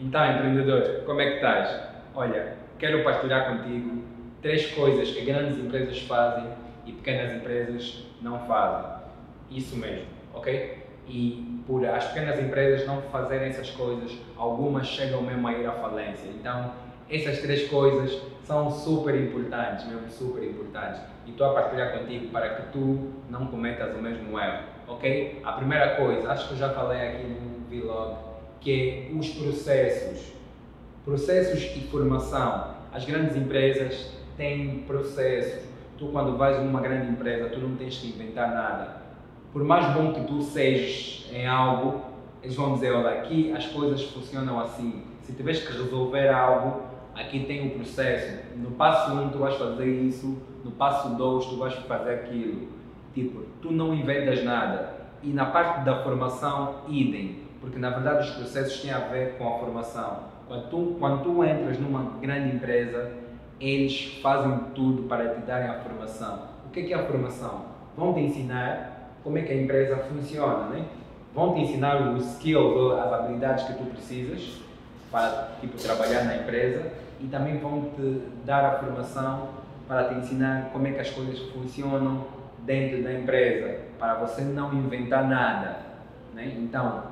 [0.00, 1.80] Então, empreendedor, como é que estás?
[2.14, 4.04] Olha, quero partilhar contigo
[4.40, 6.44] três coisas que grandes empresas fazem
[6.86, 8.92] e pequenas empresas não fazem.
[9.50, 10.86] Isso mesmo, ok?
[11.08, 15.72] E por as pequenas empresas não fazerem essas coisas, algumas chegam mesmo a ir à
[15.72, 16.28] falência.
[16.28, 16.72] Então,
[17.10, 21.00] essas três coisas são super importantes, mesmo super importantes.
[21.26, 25.42] E estou a partilhar contigo para que tu não cometas o mesmo erro, ok?
[25.44, 28.27] A primeira coisa, acho que eu já falei aqui no vlog,
[28.60, 30.32] que é os processos.
[31.04, 32.74] Processos e formação.
[32.92, 35.66] As grandes empresas têm processos.
[35.96, 39.02] Tu, quando vais numa grande empresa, tu não tens que inventar nada.
[39.52, 42.02] Por mais bom que tu sejas em algo,
[42.42, 45.02] eles vão dizer, olha, aqui as coisas funcionam assim.
[45.22, 46.82] Se tiveres que resolver algo,
[47.14, 48.56] aqui tem o processo.
[48.56, 52.68] No passo 1 um, tu vais fazer isso, no passo 2 tu vais fazer aquilo.
[53.14, 54.94] Tipo, tu não inventas nada.
[55.22, 57.47] E na parte da formação, idem.
[57.60, 60.20] Porque na verdade os processos têm a ver com a formação.
[60.46, 63.12] Quando tu, quando tu entras numa grande empresa,
[63.60, 66.42] eles fazem tudo para te darem a formação.
[66.66, 67.66] O que é, que é a formação?
[67.96, 70.84] Vão te ensinar como é que a empresa funciona, né?
[71.34, 74.60] Vão te ensinar os skills, as habilidades que tu precisas
[75.10, 79.48] para tipo, trabalhar na empresa e também vão te dar a formação
[79.86, 82.26] para te ensinar como é que as coisas funcionam
[82.60, 85.78] dentro da empresa, para você não inventar nada.
[86.34, 86.54] Né?
[86.58, 87.04] Então,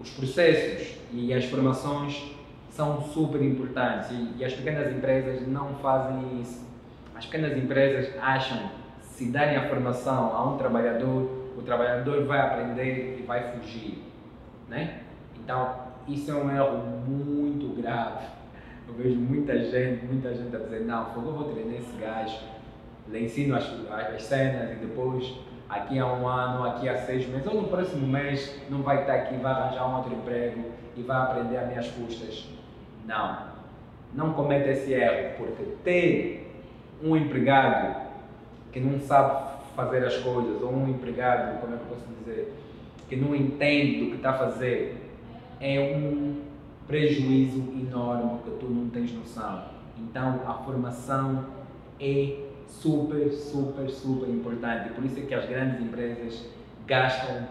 [0.00, 2.32] os processos e as formações
[2.70, 6.66] são super importantes e, e, as pequenas empresas não fazem isso.
[7.14, 8.70] As pequenas empresas acham
[9.02, 14.02] se darem a formação a um trabalhador, o trabalhador vai aprender e vai fugir.
[14.68, 15.00] Né?
[15.42, 18.38] Então, isso é um erro muito grave
[18.88, 22.38] eu vejo muita gente, muita gente a dizer, não, eu vou treinar esse gajo,
[23.08, 25.34] lhe ensino as, as cenas e depois
[25.68, 29.14] aqui há um ano, aqui há seis meses, ou no próximo mês não vai estar
[29.14, 30.64] aqui, vai arranjar um outro emprego
[30.96, 32.48] e vai aprender a minhas custas.
[33.06, 33.48] Não.
[34.14, 36.62] Não cometa esse erro, porque ter
[37.02, 38.08] um empregado
[38.72, 42.54] que não sabe fazer as coisas, ou um empregado, como é que eu posso dizer,
[43.08, 44.96] que não entende do que está a fazer,
[45.60, 46.42] é um
[46.86, 49.62] prejuízo enorme que tu não tens noção.
[49.98, 51.44] Então a formação
[52.00, 54.90] é super, super, super importante.
[54.90, 56.46] Por isso é que as grandes empresas
[56.86, 57.48] gastam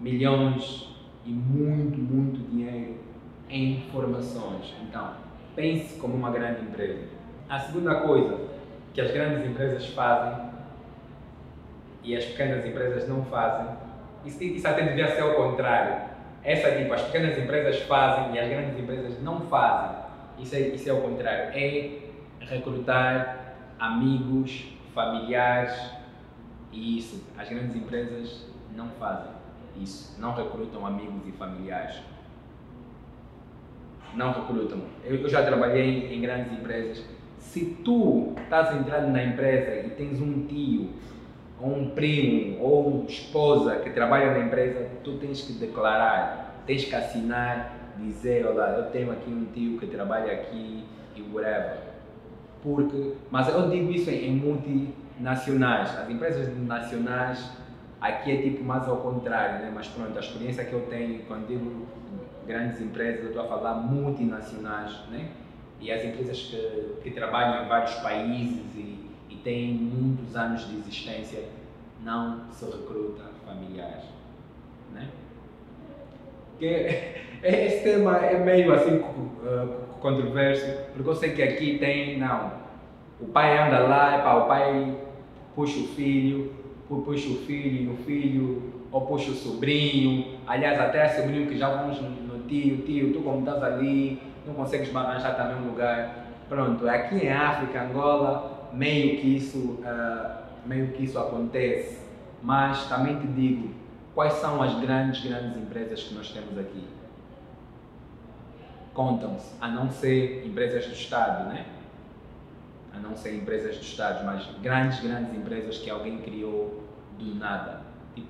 [0.00, 0.88] milhões
[1.26, 2.96] e muito, muito dinheiro
[3.48, 4.74] em formações.
[4.82, 5.12] Então,
[5.54, 7.04] pense como uma grande empresa.
[7.48, 8.48] A segunda coisa
[8.94, 10.50] que as grandes empresas fazem
[12.02, 13.76] e as pequenas empresas não fazem,
[14.24, 16.10] isso, isso até devia ser ao contrário
[16.42, 19.96] essa tipo, as pequenas empresas fazem e as grandes empresas não fazem.
[20.38, 21.50] Isso é, isso é o contrário.
[21.54, 21.98] É
[22.40, 23.39] recrutar
[23.80, 25.74] amigos, familiares
[26.70, 27.24] e isso.
[27.36, 28.46] As grandes empresas
[28.76, 29.32] não fazem
[29.80, 30.20] isso.
[30.20, 31.96] Não recrutam amigos e familiares.
[34.14, 34.82] Não recrutam.
[35.04, 37.04] Eu, eu já trabalhei em grandes empresas.
[37.38, 40.90] Se tu estás entrando na empresa e tens um tio
[41.58, 46.84] ou um primo ou uma esposa que trabalha na empresa, tu tens que declarar, tens
[46.84, 50.84] que assinar, dizer, olha, eu tenho aqui um tio que trabalha aqui
[51.16, 51.89] e whatever.
[52.62, 57.50] Porque, mas eu digo isso em, multinacionais, as empresas nacionais
[58.00, 59.72] aqui é tipo mais ao contrário, né?
[59.74, 61.86] mas pronto, a experiência que eu tenho quando digo
[62.46, 65.30] grandes empresas, eu estou a falar multinacionais, né?
[65.80, 69.00] e as empresas que, que trabalham em vários países e
[69.42, 71.44] tem muitos anos de existência,
[72.02, 74.04] não se recruta familiares.
[74.92, 75.08] Né?
[76.58, 82.52] Que esse tema é meio assim uh, controverso, porque eu sei que aqui tem, não,
[83.20, 84.96] o pai anda lá, pá, o pai
[85.54, 86.52] puxa o filho,
[86.88, 92.00] puxa o filho o filho, ou puxa o sobrinho, aliás até sobrinho que já vamos
[92.00, 96.26] no tio, tio, tu como estás ali, não consegues arranjar também um lugar.
[96.48, 102.00] Pronto, aqui em África, Angola, meio que isso, uh, meio que isso acontece,
[102.42, 103.70] mas também te digo,
[104.14, 106.82] quais são as grandes, grandes empresas que nós temos aqui?
[109.00, 111.64] Contam-se, a não ser empresas do Estado, né?
[112.94, 116.84] A não ser empresas do Estado, mas grandes, grandes empresas que alguém criou
[117.18, 117.80] do nada.
[118.14, 118.28] Tipo,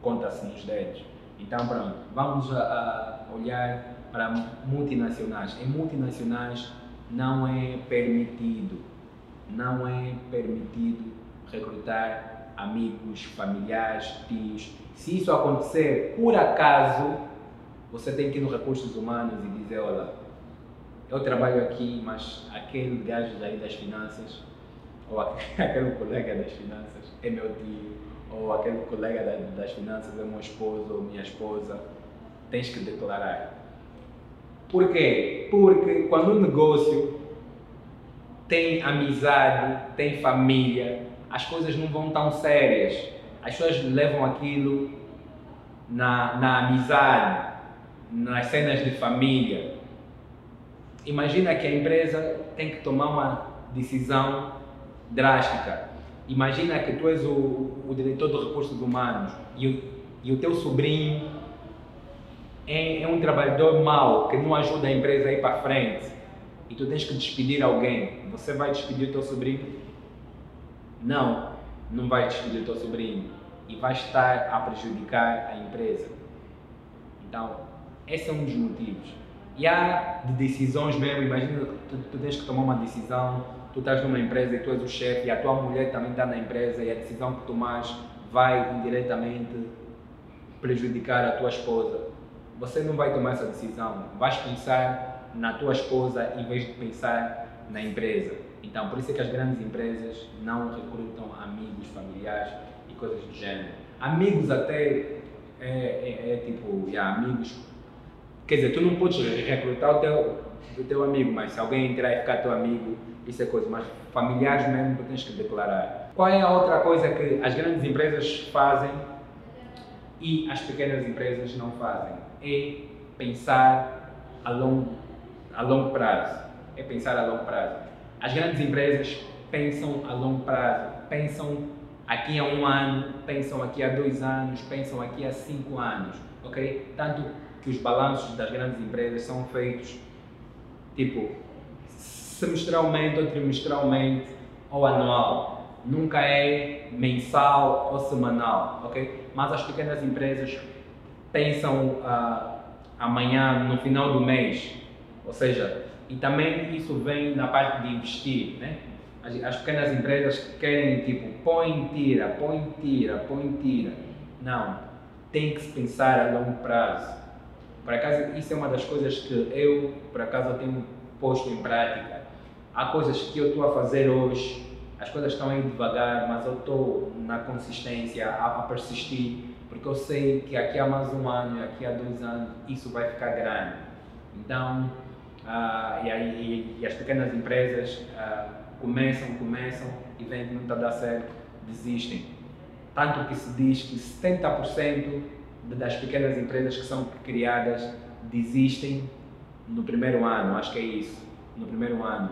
[0.00, 1.04] conta-se nos dedos.
[1.38, 4.30] Então, pronto, vamos a, a olhar para
[4.66, 5.56] multinacionais.
[5.62, 6.72] Em multinacionais
[7.10, 8.82] não é permitido
[9.56, 11.12] não é permitido
[11.50, 14.72] recrutar amigos, familiares, tios.
[14.94, 17.16] Se isso acontecer por acaso,
[17.92, 20.08] você tem que ir no recursos humanos e dizer, olha,
[21.10, 24.42] eu trabalho aqui, mas aquele gajo aí das finanças,
[25.10, 27.92] ou aquele colega das finanças é meu tio,
[28.30, 31.78] ou aquele colega das finanças é meu esposo ou minha esposa,
[32.50, 33.52] tens que declarar.
[34.70, 35.48] Por quê?
[35.50, 37.20] Porque quando um negócio
[38.48, 43.10] tem amizade, tem família, as coisas não vão tão sérias.
[43.42, 44.90] As pessoas levam aquilo
[45.90, 47.51] na, na amizade,
[48.12, 49.74] nas cenas de família.
[51.06, 54.52] Imagina que a empresa tem que tomar uma decisão
[55.10, 55.88] drástica.
[56.28, 57.30] Imagina que tu és o,
[57.88, 59.82] o diretor de recursos humanos e o,
[60.22, 61.28] e o teu sobrinho
[62.66, 66.06] é, é, um trabalhador mau que não ajuda a empresa a ir para frente
[66.70, 68.28] e tu tens que despedir alguém.
[68.30, 69.80] Você vai despedir o teu sobrinho?
[71.02, 71.52] Não,
[71.90, 73.24] não vai despedir o teu sobrinho
[73.68, 76.08] e vai estar a prejudicar a empresa.
[77.28, 77.72] Então,
[78.12, 79.14] esse é um dos motivos.
[79.56, 84.02] E há de decisões mesmo, imagina tu, tu tens que tomar uma decisão, tu estás
[84.02, 86.82] numa empresa e tu és o chefe e a tua mulher também está na empresa
[86.82, 87.94] e a decisão que tomas
[88.30, 89.68] vai indiretamente
[90.60, 92.08] prejudicar a tua esposa.
[92.58, 97.66] Você não vai tomar essa decisão, vais pensar na tua esposa em vez de pensar
[97.70, 98.34] na empresa.
[98.62, 102.52] Então, por isso é que as grandes empresas não recrutam amigos, familiares
[102.88, 103.68] e coisas do gênero.
[104.00, 105.20] Amigos até
[105.60, 107.71] é, é, é tipo, amigos
[108.46, 110.40] Quer dizer, tu não podes recrutar o teu,
[110.78, 112.96] o teu amigo, mas se alguém entrar e ficar teu amigo,
[113.26, 113.68] isso é coisa.
[113.70, 116.10] Mas familiares mesmo tu tens que declarar.
[116.14, 118.90] Qual é a outra coisa que as grandes empresas fazem
[120.20, 122.14] e as pequenas empresas não fazem?
[122.42, 122.82] É
[123.16, 124.12] pensar
[124.44, 124.94] a longo,
[125.54, 126.42] a longo prazo.
[126.76, 127.76] É pensar a longo prazo.
[128.20, 131.68] As grandes empresas pensam a longo prazo, pensam
[132.06, 136.92] aqui a um ano, pensam aqui a dois anos, pensam aqui a cinco anos, ok?
[136.96, 137.22] Tanto
[137.62, 139.96] que os balanços das grandes empresas são feitos
[140.96, 141.30] tipo
[141.96, 144.26] semestralmente ou trimestralmente
[144.70, 145.80] ou anual.
[145.84, 149.28] Nunca é mensal ou semanal, ok?
[149.34, 150.58] Mas as pequenas empresas
[151.32, 152.60] pensam uh,
[152.98, 154.74] amanhã, no final do mês,
[155.26, 158.78] ou seja, e também isso vem na parte de investir, né?
[159.24, 163.92] As, as pequenas empresas querem tipo põe, tira, põe, tira, põe, tira.
[164.40, 164.78] Não,
[165.32, 167.21] tem que se pensar a longo prazo
[167.84, 170.84] por acaso, isso é uma das coisas que eu, por acaso, tenho
[171.18, 172.22] posto em prática.
[172.74, 174.64] Há coisas que eu estou a fazer hoje,
[174.98, 179.94] as coisas estão aí devagar, mas eu estou na consistência, a, a, persistir, porque eu
[179.94, 183.74] sei que aqui há mais um ano, aqui há dois anos, isso vai ficar grande.
[184.36, 184.90] Então,
[185.44, 188.48] ah, e, aí, e, as pequenas empresas ah,
[188.80, 189.88] começam, começam
[190.18, 191.32] e vêm que não está a dar certo,
[191.66, 192.26] desistem.
[192.94, 195.22] Tanto que se diz que 70%
[195.64, 197.88] das pequenas empresas que são criadas
[198.24, 199.08] desistem
[199.68, 201.26] no primeiro ano, acho que é isso,
[201.56, 202.30] no primeiro ano.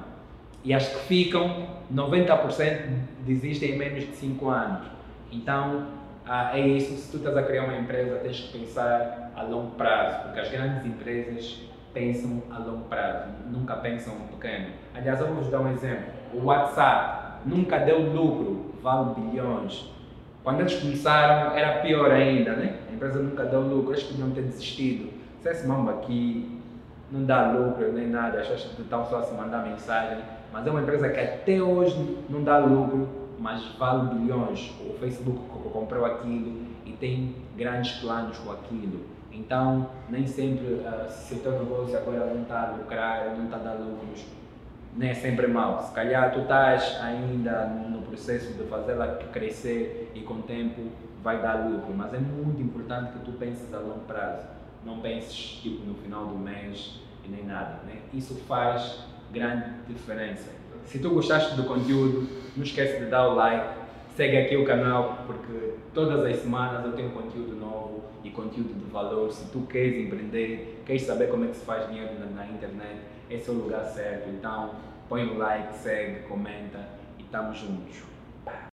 [0.62, 2.82] E as que ficam, 90%
[3.24, 4.86] desistem em menos de 5 anos.
[5.32, 5.86] Então,
[6.26, 9.70] ah, é isso, se tu estás a criar uma empresa, tens que pensar a longo
[9.72, 11.60] prazo, porque as grandes empresas
[11.94, 14.68] pensam a longo prazo, nunca pensam no pequeno.
[14.94, 16.12] Aliás, eu vou vos dar um exemplo.
[16.34, 19.88] O WhatsApp nunca deu lucro, vale bilhões.
[20.42, 22.78] Quando eles começaram, era pior ainda, né?
[22.90, 25.10] A empresa nunca deu lucro, eles podiam ter desistido.
[25.40, 26.60] Se esse mambo aqui
[27.10, 30.22] não dá lucro nem nada, as pessoas estão só a se mandar mensagem.
[30.52, 33.08] Mas é uma empresa que até hoje não dá lucro,
[33.38, 34.72] mas vale bilhões.
[34.80, 35.38] O Facebook
[35.72, 39.00] comprou aquilo e tem grandes planos com aquilo.
[39.32, 43.56] Então, nem sempre, uh, se o teu negócio agora não está a lucrar, não está
[43.56, 44.24] a dar lucros,
[44.96, 45.82] nem é sempre mal.
[45.82, 50.82] Se calhar tu estás ainda no processo de fazê-la crescer e com o tempo
[51.22, 54.46] vai dar lucro, mas é muito importante que tu penses a longo prazo.
[54.84, 57.98] Não penses tipo no final do mês e nem nada, né?
[58.12, 60.50] Isso faz grande diferença.
[60.86, 63.80] Se tu gostaste do conteúdo, não esquece de dar o like,
[64.16, 68.90] segue aqui o canal porque todas as semanas eu tenho conteúdo novo e conteúdo de
[68.90, 69.30] valor.
[69.30, 72.96] Se tu queres empreender, queres saber como é que se faz dinheiro na, na internet,
[73.30, 74.28] esse é o lugar certo.
[74.28, 74.74] Então,
[75.08, 76.86] põe o like, segue, comenta
[77.18, 78.02] e estamos juntos.